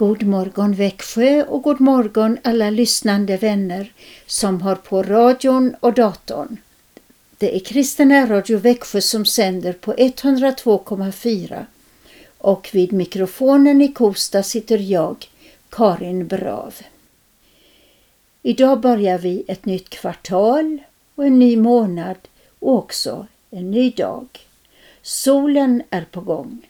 God 0.00 0.22
morgon 0.22 0.74
Växjö 0.74 1.44
och 1.44 1.62
god 1.62 1.80
morgon 1.80 2.38
alla 2.44 2.70
lyssnande 2.70 3.36
vänner 3.36 3.92
som 4.26 4.62
har 4.62 4.74
på 4.74 5.02
radion 5.02 5.74
och 5.80 5.94
datorn. 5.94 6.56
Det 7.38 7.56
är 7.56 7.60
Kristina 7.60 8.26
Radio 8.26 8.58
Växjö 8.58 9.00
som 9.00 9.24
sänder 9.24 9.72
på 9.72 9.92
102,4 9.92 11.64
och 12.38 12.68
vid 12.72 12.92
mikrofonen 12.92 13.82
i 13.82 13.92
Kosta 13.92 14.42
sitter 14.42 14.78
jag, 14.78 15.28
Karin 15.70 16.26
Brav. 16.26 16.74
Idag 18.42 18.80
börjar 18.80 19.18
vi 19.18 19.44
ett 19.48 19.64
nytt 19.64 19.90
kvartal 19.90 20.78
och 21.14 21.26
en 21.26 21.38
ny 21.38 21.56
månad 21.56 22.18
och 22.58 22.74
också 22.74 23.26
en 23.50 23.70
ny 23.70 23.90
dag. 23.90 24.28
Solen 25.02 25.82
är 25.90 26.04
på 26.10 26.20
gång. 26.20 26.69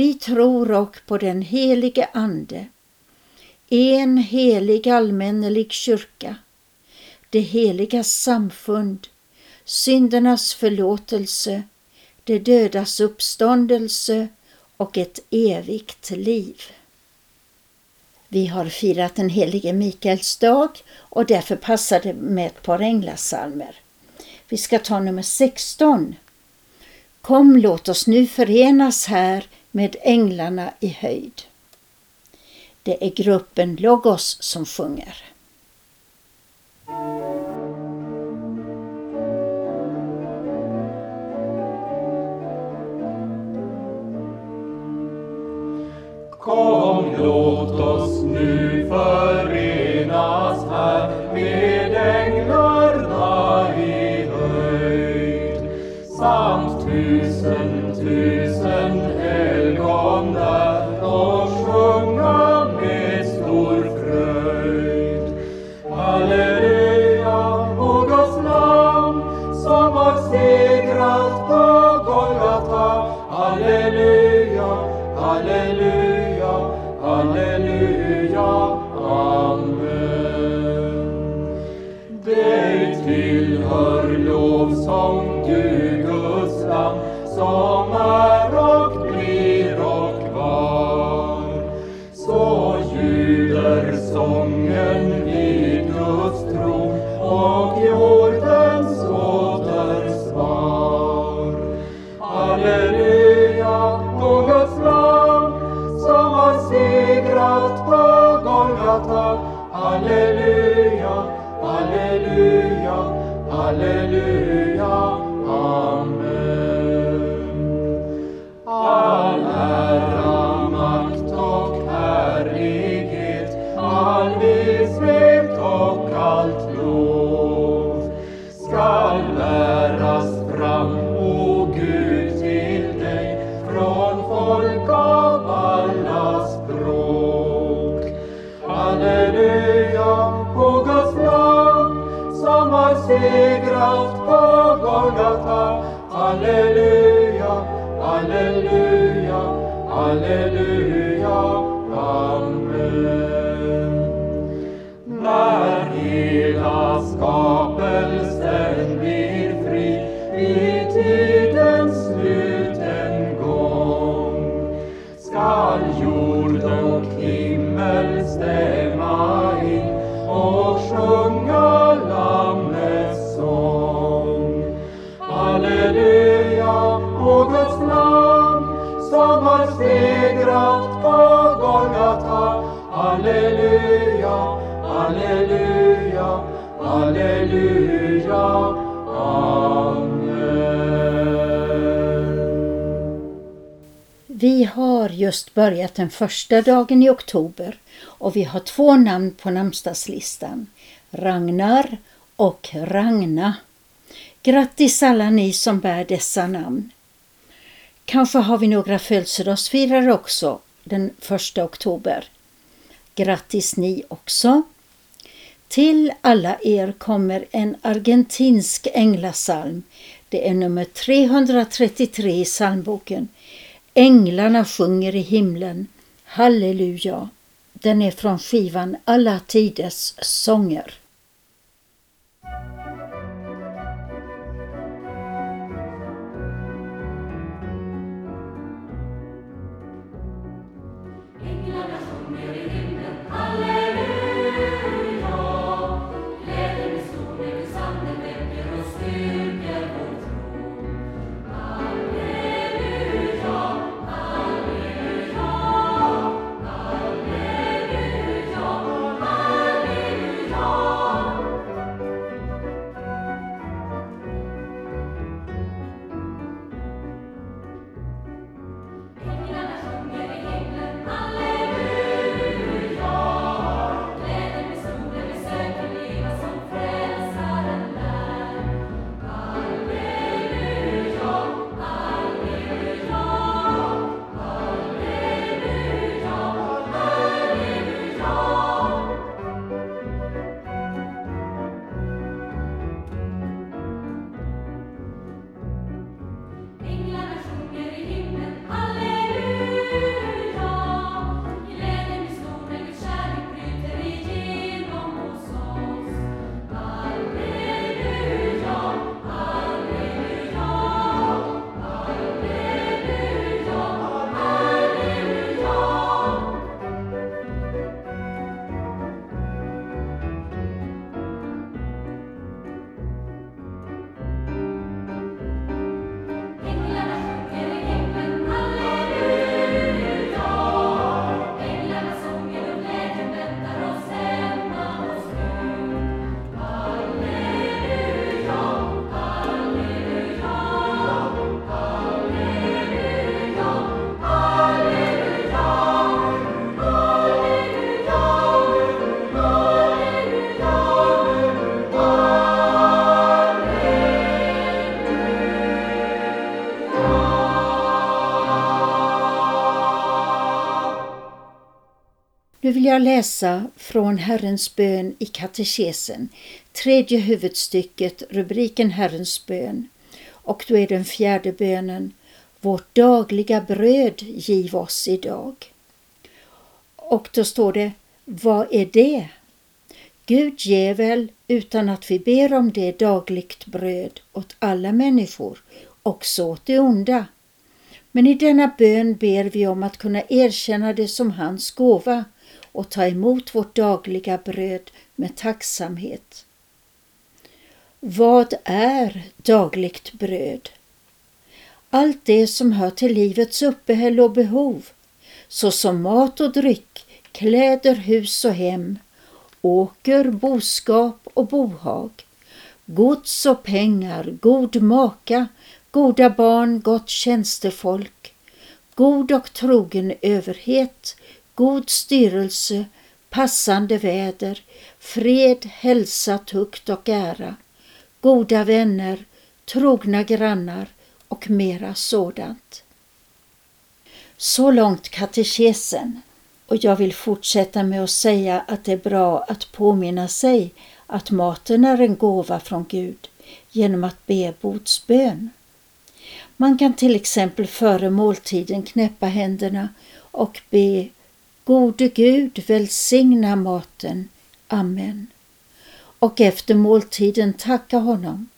Vi 0.00 0.14
tror 0.14 0.70
och 0.70 0.96
på 1.06 1.18
den 1.18 1.42
helige 1.42 2.08
Ande, 2.12 2.66
en 3.68 4.16
helig 4.16 4.88
allmännelig 4.88 5.72
kyrka, 5.72 6.36
det 7.30 7.40
heliga 7.40 8.04
samfund, 8.04 9.08
syndernas 9.64 10.54
förlåtelse, 10.54 11.62
det 12.24 12.38
dödas 12.38 13.00
uppståndelse 13.00 14.28
och 14.76 14.98
ett 14.98 15.20
evigt 15.30 16.10
liv. 16.10 16.62
Vi 18.28 18.46
har 18.46 18.66
firat 18.66 19.14
den 19.14 19.28
helige 19.28 19.72
Mikaels 19.72 20.36
dag 20.36 20.70
och 20.96 21.26
därför 21.26 21.56
passar 21.56 22.00
det 22.00 22.14
med 22.14 22.46
ett 22.46 22.62
par 22.62 22.80
änglasalmer. 22.80 23.76
Vi 24.48 24.56
ska 24.56 24.78
ta 24.78 25.00
nummer 25.00 25.22
16. 25.22 26.14
Kom, 27.20 27.56
låt 27.56 27.88
oss 27.88 28.06
nu 28.06 28.26
förenas 28.26 29.06
här 29.06 29.46
med 29.70 29.96
änglarna 30.02 30.72
i 30.80 30.88
höjd. 30.88 31.42
Det 32.82 33.06
är 33.06 33.10
gruppen 33.10 33.76
Logos 33.76 34.42
som 34.42 34.66
sjunger. 34.66 35.24
Kom, 46.40 47.14
låt 47.18 47.80
oss 47.80 48.22
nu 48.22 48.86
förenas 48.88 50.64
här 50.70 51.32
med 51.34 51.94
änglarna 51.94 53.76
i 53.76 54.26
höjd 54.26 55.70
samt 56.18 56.84
tusen, 56.86 57.94
tusen 57.96 58.79
har 194.74 195.08
just 195.08 195.54
börjat 195.54 195.94
den 195.94 196.10
första 196.10 196.62
dagen 196.62 197.02
i 197.02 197.10
oktober 197.10 197.78
och 198.02 198.36
vi 198.36 198.44
har 198.44 198.60
två 198.60 198.96
namn 198.96 199.34
på 199.34 199.50
namnsdagslistan. 199.50 200.66
Ragnar 201.10 201.98
och 202.36 202.68
Ragna. 202.72 203.56
Grattis 204.42 205.02
alla 205.02 205.30
ni 205.30 205.52
som 205.52 205.80
bär 205.80 206.04
dessa 206.04 206.46
namn. 206.46 206.90
Kanske 208.04 208.38
har 208.38 208.58
vi 208.58 208.68
några 208.68 208.98
födelsedagsfirare 208.98 210.12
också 210.12 210.58
den 210.84 211.10
1 211.28 211.58
oktober. 211.58 212.24
Grattis 213.14 213.76
ni 213.76 214.02
också. 214.08 214.62
Till 215.68 216.12
alla 216.20 216.58
er 216.62 216.92
kommer 216.92 217.44
en 217.50 217.76
argentinsk 217.82 218.88
änglasalm. 218.94 219.82
Det 220.28 220.48
är 220.48 220.54
nummer 220.54 220.84
333 220.84 222.40
i 222.40 222.44
psalmboken. 222.44 223.28
Änglarna 224.00 224.64
sjunger 224.64 225.14
i 225.14 225.20
himlen. 225.20 225.86
Halleluja. 226.24 227.28
Den 227.72 228.02
är 228.02 228.10
från 228.10 228.38
skivan 228.38 228.96
Alla 229.04 229.40
tiders 229.46 230.14
sånger. 230.18 230.94
Jag 363.00 363.04
läsa 363.04 363.66
från 363.76 364.18
Herrens 364.18 364.76
bön 364.76 365.14
i 365.18 365.26
katekesen, 365.26 366.28
tredje 366.72 367.18
huvudstycket, 367.18 368.22
rubriken 368.30 368.90
Herrens 368.90 369.46
bön. 369.46 369.88
Och 370.30 370.64
då 370.68 370.78
är 370.78 370.86
den 370.86 371.04
fjärde 371.04 371.52
bönen 371.52 372.12
Vårt 372.60 372.94
dagliga 372.94 373.60
bröd 373.60 374.22
giv 374.22 374.76
oss 374.76 375.08
idag. 375.08 375.54
Och 376.96 377.28
då 377.32 377.44
står 377.44 377.72
det 377.72 377.92
Vad 378.24 378.66
är 378.70 378.86
det? 378.86 379.28
Gud 380.26 380.60
ger 380.60 380.94
väl 380.94 381.32
utan 381.48 381.88
att 381.88 382.10
vi 382.10 382.18
ber 382.18 382.54
om 382.54 382.72
det 382.72 382.98
dagligt 382.98 383.66
bröd 383.66 384.20
åt 384.32 384.56
alla 384.58 384.92
människor, 384.92 385.62
också 386.02 386.44
åt 386.44 386.66
det 386.66 386.78
onda. 386.78 387.26
Men 388.12 388.26
i 388.26 388.34
denna 388.34 388.70
bön 388.78 389.14
ber 389.14 389.44
vi 389.44 389.66
om 389.66 389.82
att 389.82 389.96
kunna 389.96 390.22
erkänna 390.28 390.92
det 390.92 391.08
som 391.08 391.30
hans 391.30 391.70
gåva 391.70 392.24
och 392.72 392.88
ta 392.88 393.06
emot 393.06 393.54
vårt 393.54 393.76
dagliga 393.76 394.38
bröd 394.38 394.90
med 395.14 395.36
tacksamhet. 395.36 396.44
Vad 398.00 398.54
är 398.64 399.22
dagligt 399.36 400.12
bröd? 400.12 400.68
Allt 401.90 402.24
det 402.24 402.46
som 402.46 402.72
hör 402.72 402.90
till 402.90 403.12
livets 403.12 403.62
uppehälle 403.62 404.22
och 404.22 404.32
behov, 404.32 404.88
såsom 405.48 406.02
mat 406.02 406.40
och 406.40 406.52
dryck, 406.52 407.06
kläder, 407.32 407.94
hus 407.94 408.44
och 408.44 408.54
hem, 408.54 408.98
åker, 409.62 410.24
boskap 410.30 411.28
och 411.34 411.46
bohag, 411.46 412.10
gods 412.86 413.46
och 413.46 413.62
pengar, 413.62 414.36
god 414.40 414.82
maka, 414.82 415.48
goda 415.90 416.30
barn, 416.30 416.80
gott 416.80 417.08
tjänstefolk, 417.08 418.34
god 418.94 419.32
och 419.32 419.52
trogen 419.52 420.12
överhet, 420.22 421.16
god 421.60 421.90
styrelse, 421.90 422.84
passande 423.30 423.98
väder, 423.98 424.62
fred, 424.98 425.66
hälsa, 425.66 426.38
tukt 426.38 426.88
och 426.88 427.08
ära, 427.08 427.56
goda 428.20 428.64
vänner, 428.64 429.24
trogna 429.64 430.22
grannar 430.22 430.88
och 431.28 431.50
mera 431.50 431.94
sådant. 431.94 432.82
Så 434.36 434.70
långt 434.70 435.08
katekesen 435.08 436.20
och 436.66 436.84
jag 436.84 436.96
vill 436.96 437.14
fortsätta 437.14 437.82
med 437.82 438.04
att 438.04 438.10
säga 438.10 438.64
att 438.68 438.84
det 438.84 438.92
är 438.92 439.10
bra 439.10 439.42
att 439.42 439.72
påminna 439.72 440.28
sig 440.28 440.74
att 441.06 441.30
maten 441.30 441.84
är 441.84 442.00
en 442.00 442.16
gåva 442.16 442.60
från 442.60 442.86
Gud 442.88 443.28
genom 443.70 444.04
att 444.04 444.26
be 444.26 444.54
bordsbön. 444.60 445.50
Man 446.56 446.78
kan 446.78 446.94
till 446.94 447.16
exempel 447.16 447.66
före 447.66 448.10
måltiden 448.10 448.82
knäppa 448.82 449.26
händerna 449.26 449.88
och 450.30 450.60
be 450.70 451.08
Gode 451.64 452.08
Gud, 452.08 452.64
välsigna 452.66 453.56
maten. 453.56 454.28
Amen. 454.68 455.26
Och 456.18 456.40
efter 456.40 456.74
måltiden 456.74 457.52
tacka 457.52 457.98
honom. 457.98 458.48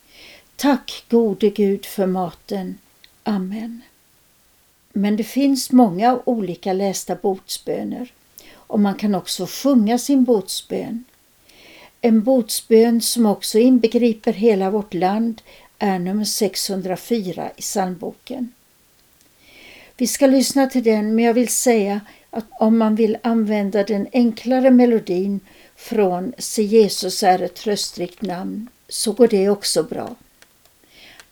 Tack 0.56 1.04
gode 1.08 1.50
Gud 1.50 1.86
för 1.86 2.06
maten. 2.06 2.78
Amen. 3.22 3.82
Men 4.92 5.16
det 5.16 5.24
finns 5.24 5.72
många 5.72 6.20
olika 6.24 6.72
lästa 6.72 7.14
botsböner 7.14 8.12
och 8.54 8.80
man 8.80 8.94
kan 8.94 9.14
också 9.14 9.46
sjunga 9.46 9.98
sin 9.98 10.24
botsbön. 10.24 11.04
En 12.00 12.22
botsbön 12.22 13.00
som 13.00 13.26
också 13.26 13.58
inbegriper 13.58 14.32
hela 14.32 14.70
vårt 14.70 14.94
land 14.94 15.42
är 15.78 15.98
nummer 15.98 16.24
604 16.24 17.50
i 17.56 17.60
psalmboken. 17.60 18.52
Vi 19.96 20.06
ska 20.06 20.26
lyssna 20.26 20.66
till 20.66 20.82
den 20.82 21.14
men 21.14 21.24
jag 21.24 21.34
vill 21.34 21.48
säga 21.48 22.00
att 22.32 22.46
om 22.60 22.78
man 22.78 22.94
vill 22.94 23.18
använda 23.22 23.82
den 23.82 24.08
enklare 24.12 24.70
melodin 24.70 25.40
från 25.76 26.32
Se 26.38 26.62
Jesus 26.62 27.22
är 27.22 27.42
ett 27.42 27.54
tröstrikt 27.54 28.22
namn 28.22 28.68
så 28.88 29.12
går 29.12 29.28
det 29.28 29.48
också 29.48 29.82
bra. 29.82 30.14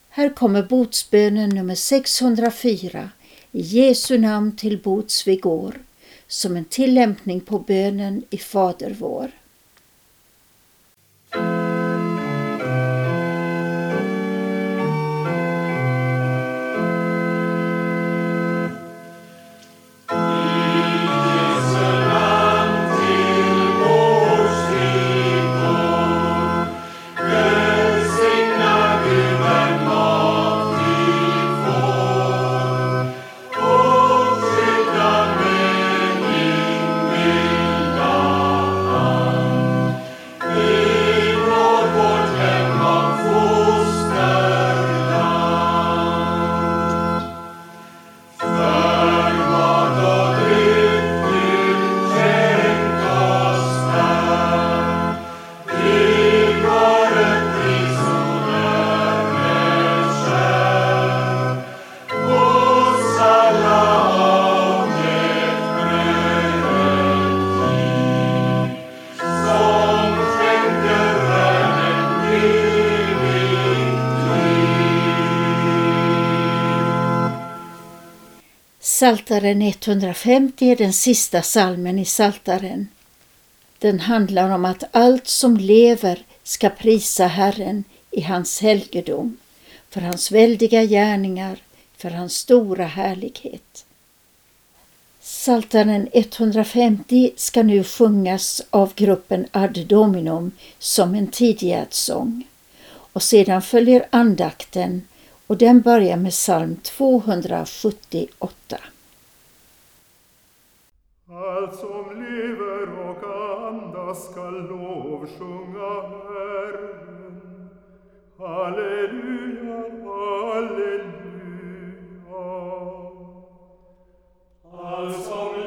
Här 0.09 0.29
kommer 0.29 0.63
botsbönen 0.63 1.49
nummer 1.49 1.75
604 1.75 3.09
i 3.51 3.61
Jesu 3.61 4.17
namn 4.17 4.55
till 4.55 4.77
bots 4.81 5.27
vi 5.27 5.35
går 5.35 5.73
som 6.27 6.55
en 6.55 6.65
tillämpning 6.65 7.41
på 7.41 7.59
bönen 7.59 8.23
i 8.29 8.37
Fader 8.37 8.95
vår. 8.99 9.31
Saltaren 79.01 79.61
150 79.61 80.65
är 80.65 80.75
den 80.75 80.93
sista 80.93 81.41
salmen 81.41 81.99
i 81.99 82.05
Saltaren. 82.05 82.87
Den 83.79 83.99
handlar 83.99 84.49
om 84.49 84.65
att 84.65 84.83
allt 84.91 85.27
som 85.27 85.57
lever 85.57 86.25
ska 86.43 86.69
prisa 86.69 87.27
Herren 87.27 87.83
i 88.11 88.21
hans 88.21 88.61
helgedom, 88.61 89.37
för 89.89 90.01
hans 90.01 90.31
väldiga 90.31 90.83
gärningar, 90.83 91.57
för 91.97 92.09
hans 92.09 92.33
stora 92.33 92.85
härlighet. 92.85 93.85
Saltaren 95.21 96.07
150 96.13 97.31
ska 97.35 97.63
nu 97.63 97.83
sjungas 97.83 98.61
av 98.69 98.93
gruppen 98.95 99.47
Ad 99.51 99.83
Dominum 99.83 100.51
som 100.79 101.15
en 101.15 101.27
tidigärdsång. 101.27 102.47
Och 103.13 103.23
sedan 103.23 103.61
följer 103.61 104.07
andakten 104.09 105.01
och 105.47 105.57
den 105.57 105.81
börjar 105.81 106.17
med 106.17 106.31
psalm 106.31 106.75
278. 106.83 108.77
Als 111.33 111.83
om 111.83 112.05
lever 112.21 113.09
och 113.09 113.23
andas 113.67 114.31
skall 114.31 114.67
lov 114.69 115.27
Herren. 116.27 117.41
Halleluja, 118.37 119.83
halleluja. 120.03 121.21
Als 124.71 125.31
om 125.31 125.60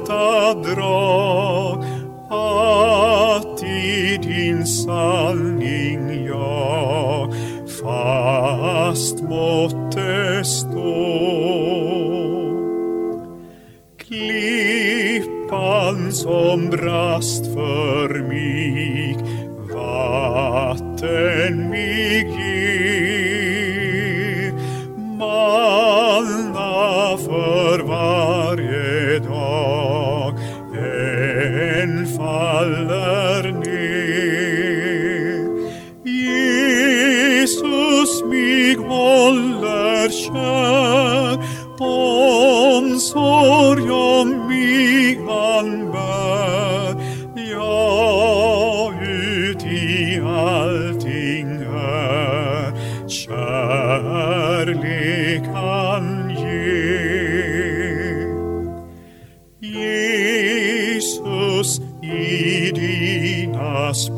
hjärta 0.00 0.54
drag 0.54 1.84
att 2.30 3.62
i 3.62 4.18
din 4.22 4.66
sanning 4.66 6.24
jag 6.26 7.34
fast 7.82 9.22
måtte 9.22 10.44
stå. 10.44 11.30
Klippan 13.98 15.42
som 16.12 16.70
brast 16.70 17.44
för 17.54 18.28
mig, 18.28 19.16
vatten 19.74 21.70
mig 21.70 22.59
ellerini 32.70 33.90
Jesus 36.04 38.22
mig 38.30 38.74
håller 38.74 40.08
kär 40.08 41.38
Omsorg 41.80 43.90
om 43.90 44.28
mig 44.48 45.18
han 45.28 45.92
bär 45.92 46.94
Ja, 47.52 48.92
ut 49.02 49.64
i 49.64 50.20
allting 50.20 51.48
här 51.48 52.72
Kärlek 53.08 54.62
han 55.54 56.30
ger 56.30 56.50
Jesus 59.60 61.80
as. 63.90 64.08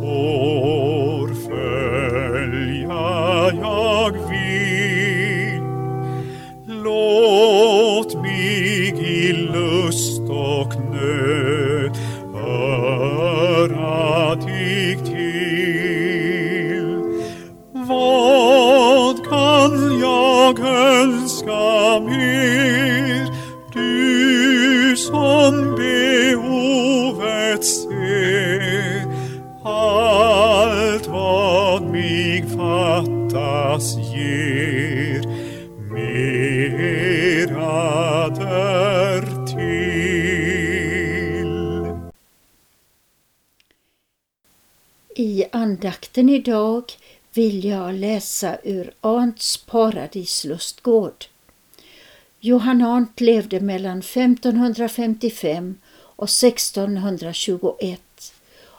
Andakten 46.13 46.29
idag 46.29 46.93
vill 47.35 47.65
jag 47.65 47.95
läsa 47.95 48.59
ur 48.65 48.95
Arnts 49.01 49.57
paradislustgård. 49.57 51.27
Johan 52.41 52.83
Arndt 52.83 53.21
levde 53.21 53.61
mellan 53.61 53.99
1555 53.99 55.79
och 56.17 56.29
1621 56.29 58.01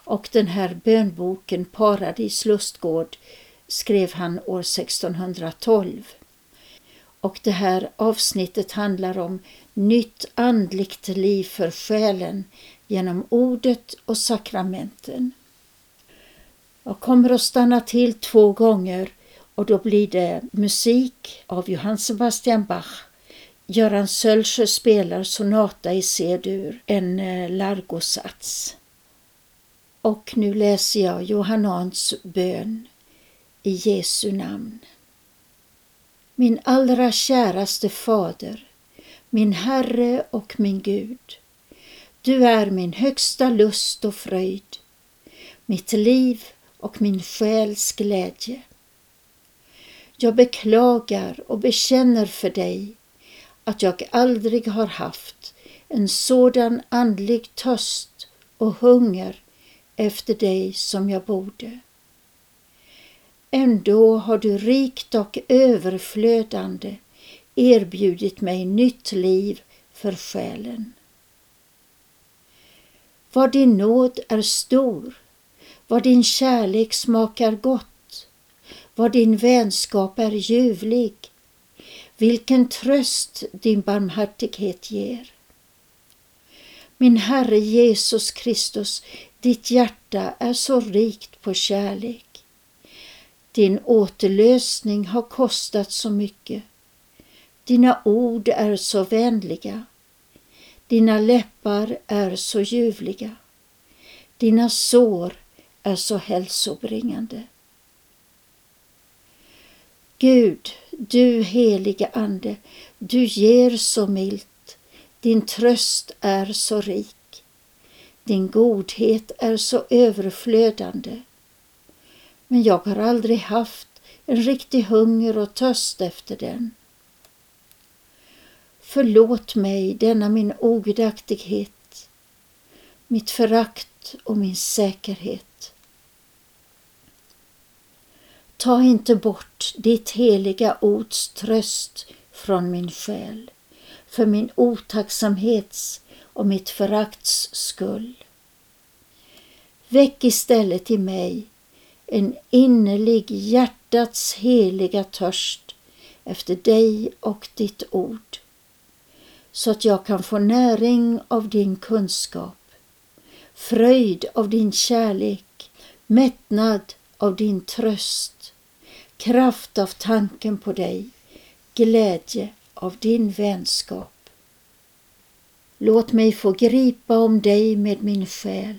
och 0.06 0.28
den 0.32 0.46
här 0.46 0.80
bönboken 0.84 1.64
Paradis 1.64 2.44
lustgård 2.44 3.16
skrev 3.68 4.12
han 4.14 4.40
år 4.46 4.60
1612. 4.60 6.02
Och 7.20 7.40
det 7.42 7.50
här 7.50 7.90
avsnittet 7.96 8.72
handlar 8.72 9.18
om 9.18 9.38
nytt 9.74 10.24
andligt 10.34 11.08
liv 11.08 11.44
för 11.44 11.70
själen 11.70 12.44
genom 12.88 13.26
ordet 13.30 13.94
och 14.06 14.18
sakramenten. 14.18 15.32
Jag 16.86 17.00
kommer 17.00 17.30
att 17.30 17.42
stanna 17.42 17.80
till 17.80 18.14
två 18.14 18.52
gånger 18.52 19.10
och 19.54 19.66
då 19.66 19.78
blir 19.78 20.06
det 20.06 20.40
musik 20.52 21.44
av 21.46 21.70
Johann 21.70 21.98
Sebastian 21.98 22.64
Bach. 22.64 23.02
Göran 23.66 24.08
Sölsjö 24.08 24.66
spelar 24.66 25.22
sonata 25.22 25.92
i 25.92 26.02
C-dur, 26.02 26.82
en 26.86 27.20
eh, 27.20 27.50
largosats. 27.50 28.76
Och 30.00 30.32
nu 30.36 30.54
läser 30.54 31.00
jag 31.00 31.22
Johannans 31.22 32.14
bön 32.22 32.88
i 33.62 33.70
Jesu 33.70 34.32
namn. 34.32 34.78
Min 36.34 36.60
allra 36.64 37.12
käraste 37.12 37.88
fader, 37.88 38.68
min 39.30 39.52
Herre 39.52 40.26
och 40.30 40.54
min 40.60 40.80
Gud. 40.80 41.38
Du 42.22 42.46
är 42.46 42.70
min 42.70 42.92
högsta 42.92 43.50
lust 43.50 44.04
och 44.04 44.14
fröjd, 44.14 44.76
mitt 45.66 45.92
liv 45.92 46.44
och 46.84 47.02
min 47.02 47.22
själs 47.22 47.92
glädje. 47.92 48.62
Jag 50.16 50.34
beklagar 50.34 51.40
och 51.46 51.58
bekänner 51.58 52.26
för 52.26 52.50
dig 52.50 52.94
att 53.64 53.82
jag 53.82 54.08
aldrig 54.10 54.68
har 54.68 54.86
haft 54.86 55.54
en 55.88 56.08
sådan 56.08 56.82
andlig 56.88 57.54
törst 57.54 58.28
och 58.58 58.74
hunger 58.74 59.42
efter 59.96 60.34
dig 60.34 60.72
som 60.72 61.10
jag 61.10 61.22
borde. 61.24 61.78
Ändå 63.50 64.16
har 64.16 64.38
du 64.38 64.58
rikt 64.58 65.14
och 65.14 65.38
överflödande 65.48 66.96
erbjudit 67.54 68.40
mig 68.40 68.64
nytt 68.64 69.12
liv 69.12 69.60
för 69.92 70.12
själen. 70.12 70.92
Vad 73.32 73.52
din 73.52 73.76
nåd 73.76 74.18
är 74.28 74.42
stor, 74.42 75.14
vad 75.88 76.02
din 76.02 76.24
kärlek 76.24 76.94
smakar 76.94 77.52
gott, 77.52 78.26
vad 78.94 79.12
din 79.12 79.36
vänskap 79.36 80.18
är 80.18 80.30
ljuvlig, 80.30 81.14
vilken 82.16 82.68
tröst 82.68 83.44
din 83.52 83.80
barmhärtighet 83.80 84.90
ger. 84.90 85.30
Min 86.96 87.16
Herre 87.16 87.58
Jesus 87.58 88.30
Kristus, 88.30 89.02
ditt 89.40 89.70
hjärta 89.70 90.34
är 90.38 90.52
så 90.52 90.80
rikt 90.80 91.42
på 91.42 91.54
kärlek. 91.54 92.44
Din 93.52 93.80
återlösning 93.84 95.06
har 95.06 95.22
kostat 95.22 95.92
så 95.92 96.10
mycket. 96.10 96.62
Dina 97.64 98.00
ord 98.04 98.48
är 98.48 98.76
så 98.76 99.04
vänliga. 99.04 99.84
Dina 100.86 101.18
läppar 101.18 101.98
är 102.06 102.36
så 102.36 102.60
ljuvliga. 102.60 103.36
Dina 104.36 104.70
sår 104.70 105.43
är 105.86 105.96
så 105.96 106.16
hälsobringande. 106.16 107.42
Gud, 110.18 110.70
du 110.90 111.42
helige 111.42 112.10
Ande, 112.12 112.56
du 112.98 113.24
ger 113.24 113.76
så 113.76 114.06
milt, 114.06 114.78
din 115.20 115.46
tröst 115.46 116.12
är 116.20 116.52
så 116.52 116.80
rik, 116.80 117.44
din 118.24 118.50
godhet 118.50 119.32
är 119.38 119.56
så 119.56 119.84
överflödande. 119.90 121.22
Men 122.48 122.62
jag 122.62 122.78
har 122.78 122.96
aldrig 122.96 123.38
haft 123.38 123.88
en 124.26 124.42
riktig 124.42 124.82
hunger 124.82 125.38
och 125.38 125.54
törst 125.54 126.00
efter 126.00 126.36
den. 126.36 126.70
Förlåt 128.80 129.54
mig 129.54 129.94
denna 129.94 130.28
min 130.28 130.52
ogudaktighet, 130.58 132.08
mitt 133.08 133.30
förakt 133.30 134.14
och 134.24 134.36
min 134.36 134.56
säkerhet. 134.56 135.73
Ta 138.64 138.82
inte 138.82 139.16
bort 139.16 139.74
ditt 139.76 140.10
heliga 140.10 140.76
ords 140.80 141.28
tröst 141.28 142.06
från 142.32 142.70
min 142.70 142.90
själ 142.90 143.50
för 144.06 144.26
min 144.26 144.50
otacksamhets 144.54 146.00
och 146.22 146.46
mitt 146.46 146.70
förakts 146.70 147.48
skull. 147.52 148.14
Väck 149.88 150.24
istället 150.24 150.90
i 150.90 150.98
mig 150.98 151.46
en 152.06 152.36
innerlig 152.50 153.30
hjärtats 153.30 154.34
heliga 154.34 155.04
törst 155.04 155.74
efter 156.24 156.56
dig 156.56 157.10
och 157.20 157.48
ditt 157.54 157.82
ord 157.90 158.38
så 159.52 159.70
att 159.70 159.84
jag 159.84 160.06
kan 160.06 160.22
få 160.22 160.38
näring 160.38 161.20
av 161.28 161.48
din 161.48 161.76
kunskap, 161.76 162.58
fröjd 163.54 164.24
av 164.34 164.48
din 164.48 164.72
kärlek, 164.72 165.70
mättnad 166.06 166.94
av 167.18 167.36
din 167.36 167.60
tröst, 167.60 168.53
kraft 169.24 169.78
av 169.78 169.86
tanken 169.86 170.58
på 170.58 170.72
dig, 170.72 171.08
glädje 171.74 172.48
av 172.74 172.96
din 172.98 173.30
vänskap. 173.30 174.30
Låt 175.78 176.12
mig 176.12 176.32
få 176.32 176.52
gripa 176.52 177.18
om 177.18 177.40
dig 177.40 177.76
med 177.76 178.02
min 178.02 178.26
själ, 178.26 178.76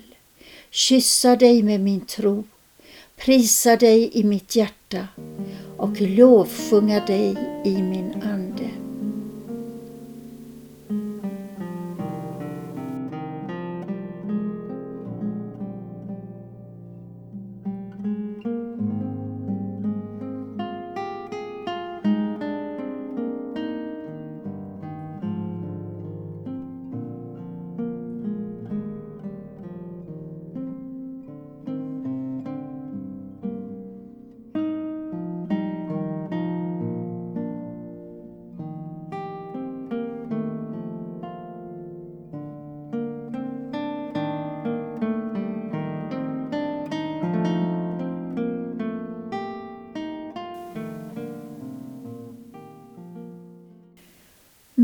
kyssa 0.70 1.36
dig 1.36 1.64
med 1.64 1.80
min 1.80 2.06
tro, 2.06 2.44
prisa 3.16 3.76
dig 3.76 4.10
i 4.14 4.24
mitt 4.24 4.56
hjärta 4.56 5.08
och 5.78 6.02
lovsjunga 6.02 7.06
dig 7.06 7.36
i 7.66 7.82
min 7.82 8.22
ande. 8.24 8.85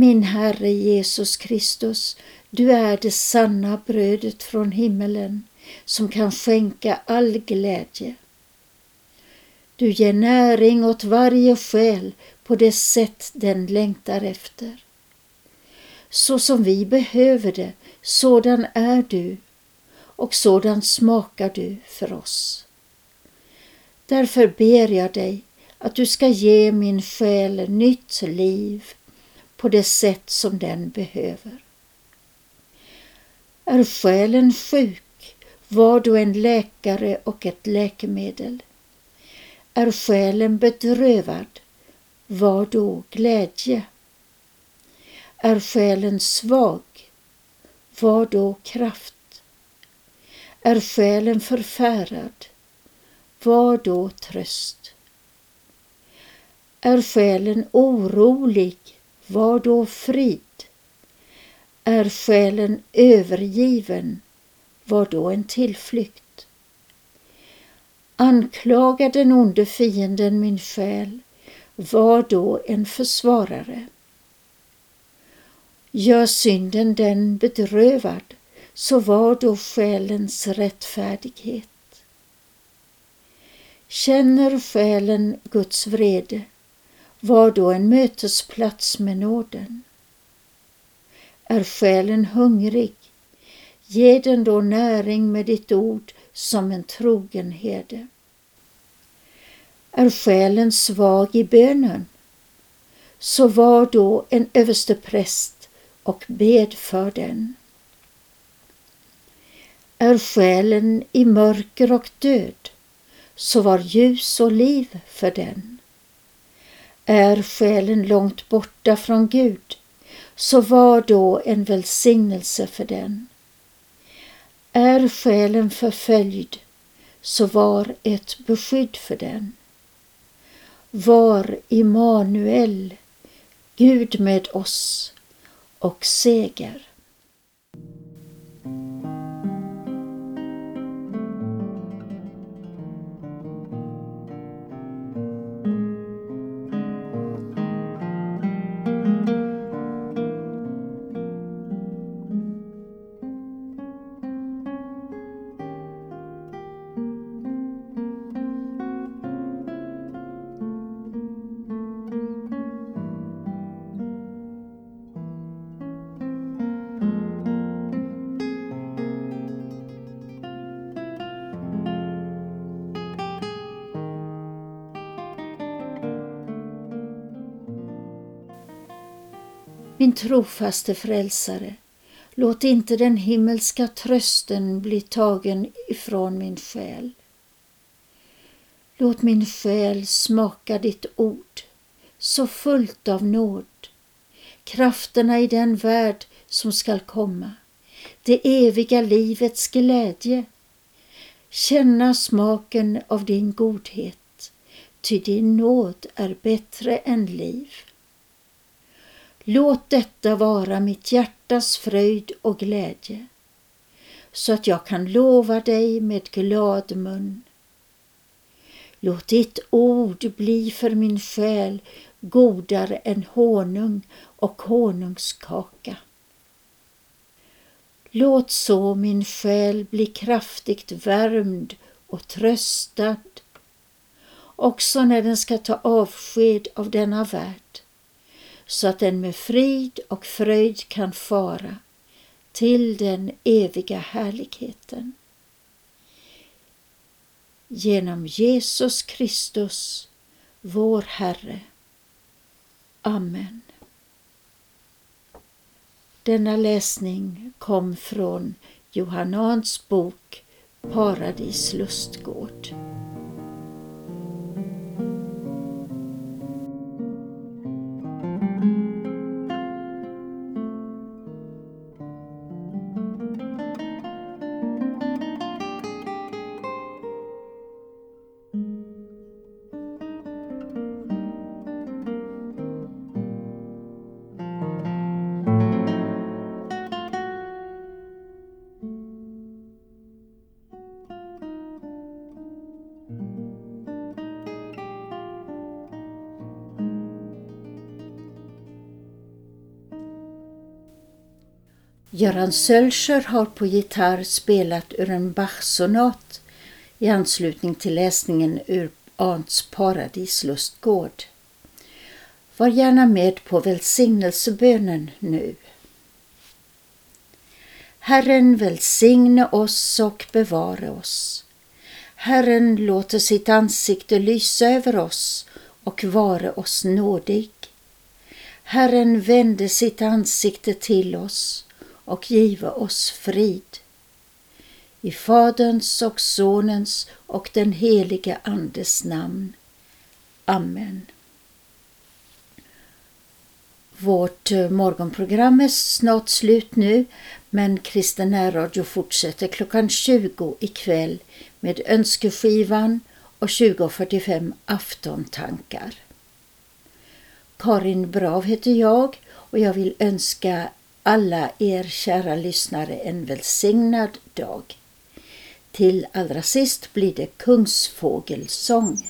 Min 0.01 0.23
Herre 0.23 0.69
Jesus 0.69 1.37
Kristus, 1.37 2.17
du 2.49 2.71
är 2.71 2.97
det 3.01 3.11
sanna 3.11 3.81
brödet 3.85 4.43
från 4.43 4.71
himmelen 4.71 5.43
som 5.85 6.09
kan 6.09 6.31
skänka 6.31 6.99
all 7.05 7.37
glädje. 7.37 8.15
Du 9.75 9.91
ger 9.91 10.13
näring 10.13 10.83
åt 10.85 11.03
varje 11.03 11.55
själ 11.55 12.11
på 12.43 12.55
det 12.55 12.71
sätt 12.71 13.31
den 13.33 13.65
längtar 13.65 14.21
efter. 14.21 14.83
Så 16.09 16.39
som 16.39 16.63
vi 16.63 16.85
behöver 16.85 17.51
det, 17.51 17.73
sådan 18.01 18.67
är 18.73 19.03
du 19.09 19.37
och 19.97 20.33
sådan 20.33 20.81
smakar 20.81 21.51
du 21.55 21.77
för 21.87 22.13
oss. 22.13 22.65
Därför 24.05 24.47
ber 24.47 24.91
jag 24.91 25.13
dig 25.13 25.41
att 25.77 25.95
du 25.95 26.05
ska 26.05 26.27
ge 26.27 26.71
min 26.71 27.01
själ 27.01 27.69
nytt 27.69 28.21
liv 28.21 28.83
på 29.61 29.69
det 29.69 29.83
sätt 29.83 30.29
som 30.29 30.59
den 30.59 30.89
behöver. 30.89 31.63
Är 33.65 33.83
själen 33.83 34.53
sjuk, 34.53 35.35
var 35.67 35.99
då 35.99 36.15
en 36.15 36.41
läkare 36.41 37.17
och 37.23 37.45
ett 37.45 37.67
läkemedel. 37.67 38.63
Är 39.73 39.91
själen 39.91 40.57
bedrövad, 40.57 41.59
var 42.27 42.65
då 42.65 43.03
glädje. 43.09 43.83
Är 45.37 45.59
själen 45.59 46.19
svag, 46.19 46.81
var 47.99 48.25
då 48.25 48.55
kraft. 48.63 49.43
Är 50.61 50.79
själen 50.79 51.39
förfärad, 51.39 52.45
var 53.43 53.77
då 53.77 54.09
tröst. 54.09 54.93
Är 56.81 57.01
själen 57.01 57.65
orolig, 57.71 58.80
var 59.31 59.59
då 59.59 59.85
frid. 59.85 60.39
Är 61.83 62.09
själen 62.09 62.83
övergiven, 62.93 64.21
var 64.85 65.05
då 65.05 65.29
en 65.29 65.43
tillflykt. 65.43 66.47
Anklagar 68.15 69.09
den 69.09 69.31
onde 69.31 69.65
fienden 69.65 70.39
min 70.39 70.59
själ, 70.59 71.19
var 71.75 72.25
då 72.29 72.61
en 72.65 72.85
försvarare. 72.85 73.87
Gör 75.91 76.25
synden 76.25 76.95
den 76.95 77.37
bedrövad, 77.37 78.33
så 78.73 78.99
var 78.99 79.35
då 79.35 79.57
själens 79.57 80.47
rättfärdighet. 80.47 81.67
Känner 83.87 84.59
själen 84.59 85.39
Guds 85.43 85.87
vrede, 85.87 86.41
var 87.23 87.51
då 87.51 87.71
en 87.71 87.89
mötesplats 87.89 88.99
med 88.99 89.17
nåden. 89.17 89.83
Är 91.43 91.63
själen 91.63 92.25
hungrig, 92.25 92.93
ge 93.85 94.19
den 94.19 94.43
då 94.43 94.61
näring 94.61 95.31
med 95.31 95.45
ditt 95.45 95.71
ord 95.71 96.13
som 96.33 96.71
en 96.71 96.83
trogen 96.83 97.51
herde. 97.51 98.07
Är 99.91 100.09
själen 100.09 100.71
svag 100.71 101.35
i 101.35 101.43
bönen, 101.43 102.05
så 103.19 103.47
var 103.47 103.85
då 103.85 104.25
en 104.29 104.49
överstepräst 104.53 105.69
och 106.03 106.23
bed 106.27 106.73
för 106.73 107.11
den. 107.11 107.55
Är 109.97 110.17
själen 110.17 111.03
i 111.11 111.25
mörker 111.25 111.91
och 111.91 112.09
död, 112.19 112.69
så 113.35 113.61
var 113.61 113.79
ljus 113.79 114.39
och 114.39 114.51
liv 114.51 114.99
för 115.07 115.31
den. 115.31 115.70
Är 117.11 117.43
själen 117.43 118.07
långt 118.07 118.49
borta 118.49 118.95
från 118.95 119.27
Gud, 119.27 119.77
så 120.35 120.61
var 120.61 121.01
då 121.01 121.41
en 121.45 121.63
välsignelse 121.63 122.67
för 122.67 122.85
den. 122.85 123.27
Är 124.73 125.09
själen 125.09 125.69
förföljd, 125.69 126.57
så 127.21 127.45
var 127.45 127.95
ett 128.03 128.37
beskydd 128.47 128.95
för 128.95 129.15
den. 129.15 129.53
Var 130.91 131.59
Immanuel, 131.67 132.93
Gud 133.75 134.19
med 134.19 134.47
oss 134.53 135.13
och 135.79 136.05
seger. 136.05 136.87
Min 180.11 180.17
trofaste 180.17 180.95
frälsare, 180.95 181.75
låt 182.35 182.63
inte 182.63 182.97
den 182.97 183.17
himmelska 183.17 183.87
trösten 183.87 184.81
bli 184.81 185.01
tagen 185.01 185.71
ifrån 185.87 186.37
min 186.37 186.57
själ. 186.57 187.11
Låt 188.97 189.21
min 189.21 189.45
själ 189.45 190.07
smaka 190.07 190.79
ditt 190.79 191.05
ord, 191.15 191.61
så 192.17 192.47
fullt 192.47 193.07
av 193.07 193.23
nåd, 193.23 193.65
krafterna 194.63 195.39
i 195.39 195.47
den 195.47 195.75
värld 195.75 196.25
som 196.47 196.71
skall 196.71 196.99
komma, 196.99 197.51
det 198.23 198.67
eviga 198.67 199.01
livets 199.01 199.67
glädje, 199.67 200.45
känna 201.49 202.13
smaken 202.13 203.01
av 203.07 203.25
din 203.25 203.53
godhet, 203.53 204.51
ty 205.01 205.19
din 205.19 205.57
nåd 205.57 206.05
är 206.15 206.35
bättre 206.41 206.97
än 206.97 207.25
liv. 207.25 207.69
Låt 209.43 209.89
detta 209.89 210.35
vara 210.35 210.79
mitt 210.79 211.11
hjärtas 211.11 211.77
fröjd 211.77 212.31
och 212.41 212.59
glädje, 212.59 213.27
så 214.31 214.53
att 214.53 214.67
jag 214.67 214.85
kan 214.85 215.11
lova 215.11 215.59
dig 215.59 216.01
med 216.01 216.23
glad 216.23 216.95
mun. 216.95 217.41
Låt 218.99 219.27
ditt 219.27 219.59
ord 219.69 220.33
bli 220.37 220.71
för 220.71 220.89
min 220.89 221.19
själ 221.19 221.81
godare 222.19 222.95
än 222.95 223.25
honung 223.33 224.01
och 224.19 224.61
honungskaka. 224.61 225.97
Låt 228.11 228.51
så 228.51 228.95
min 228.95 229.25
själ 229.25 229.85
bli 229.89 230.05
kraftigt 230.05 230.91
värmd 230.91 231.75
och 232.07 232.27
tröstad, 232.27 233.15
också 234.55 235.03
när 235.03 235.21
den 235.21 235.37
ska 235.37 235.57
ta 235.57 235.79
avsked 235.83 236.67
av 236.75 236.89
denna 236.89 237.23
värld 237.23 237.70
så 238.71 238.87
att 238.87 238.99
den 238.99 239.21
med 239.21 239.35
frid 239.35 239.99
och 240.07 240.25
fröjd 240.25 240.87
kan 240.87 241.11
fara 241.11 241.75
till 242.51 242.97
den 242.97 243.31
eviga 243.43 243.99
härligheten. 243.99 245.13
Genom 247.67 248.27
Jesus 248.27 249.01
Kristus, 249.01 250.07
vår 250.61 251.01
Herre. 251.01 251.59
Amen. 253.01 253.61
Denna 256.23 256.55
läsning 256.55 257.53
kom 257.57 257.95
från 257.95 258.55
Johannans 258.91 259.87
bok 259.87 260.43
Paradis 260.81 261.73
lustgård. 261.73 262.90
Göran 302.31 302.51
Sölscher 302.51 303.21
har 303.21 303.45
på 303.45 303.65
gitarr 303.65 304.23
spelat 304.23 304.93
ur 304.97 305.09
en 305.09 305.33
Bach-sonat 305.33 306.41
i 306.99 307.09
anslutning 307.09 307.75
till 307.75 307.95
läsningen 307.95 308.59
ur 308.67 308.89
Ants 309.15 309.61
paradislustgård. 309.61 311.23
Var 312.57 312.67
gärna 312.67 313.05
med 313.05 313.43
på 313.43 313.59
välsignelsebönen 313.59 315.11
nu. 315.19 315.55
Herren 317.99 318.55
välsigne 318.55 319.45
oss 319.45 319.99
och 319.99 320.25
bevara 320.31 320.91
oss. 320.91 321.45
Herren 322.15 322.75
låter 322.75 323.19
sitt 323.19 323.49
ansikte 323.49 324.19
lysa 324.19 324.65
över 324.65 324.95
oss 324.95 325.45
och 325.83 326.03
vare 326.03 326.51
oss 326.51 326.85
nådig. 326.85 327.51
Herren 328.63 329.21
vände 329.21 329.69
sitt 329.69 330.01
ansikte 330.01 330.73
till 330.73 331.15
oss 331.15 331.65
och 332.11 332.31
give 332.31 332.67
oss 332.69 333.11
frid. 333.11 333.77
I 335.01 335.11
Faderns 335.11 336.01
och 336.01 336.21
Sonens 336.21 337.07
och 337.11 337.49
den 337.53 337.71
helige 337.71 338.37
Andes 338.43 339.03
namn. 339.03 339.53
Amen. 340.45 341.01
Vårt 343.97 344.51
eh, 344.51 344.69
morgonprogram 344.69 345.59
är 345.59 345.67
snart 345.67 346.29
slut 346.29 346.75
nu 346.75 347.05
men 347.49 347.79
Kristen 347.79 348.31
närradio 348.31 348.83
fortsätter 348.83 349.47
klockan 349.47 349.89
20 349.89 350.55
ikväll 350.59 351.19
med 351.59 351.81
önskeskivan 351.85 352.99
och 353.39 353.47
20.45 353.47 354.53
aftontankar. 354.65 355.95
Karin 357.57 358.11
Brav 358.11 358.43
heter 358.43 358.71
jag 358.71 359.19
och 359.27 359.59
jag 359.59 359.73
vill 359.73 359.95
önska 359.99 360.69
alla 361.03 361.51
er 361.59 361.83
kära 361.83 362.35
lyssnare 362.35 362.95
en 362.95 363.25
välsignad 363.25 364.17
dag. 364.33 364.77
Till 365.71 366.07
allra 366.13 366.41
sist 366.41 366.93
blir 366.93 367.15
det 367.15 367.37
Kungsfågelsång. 367.37 369.09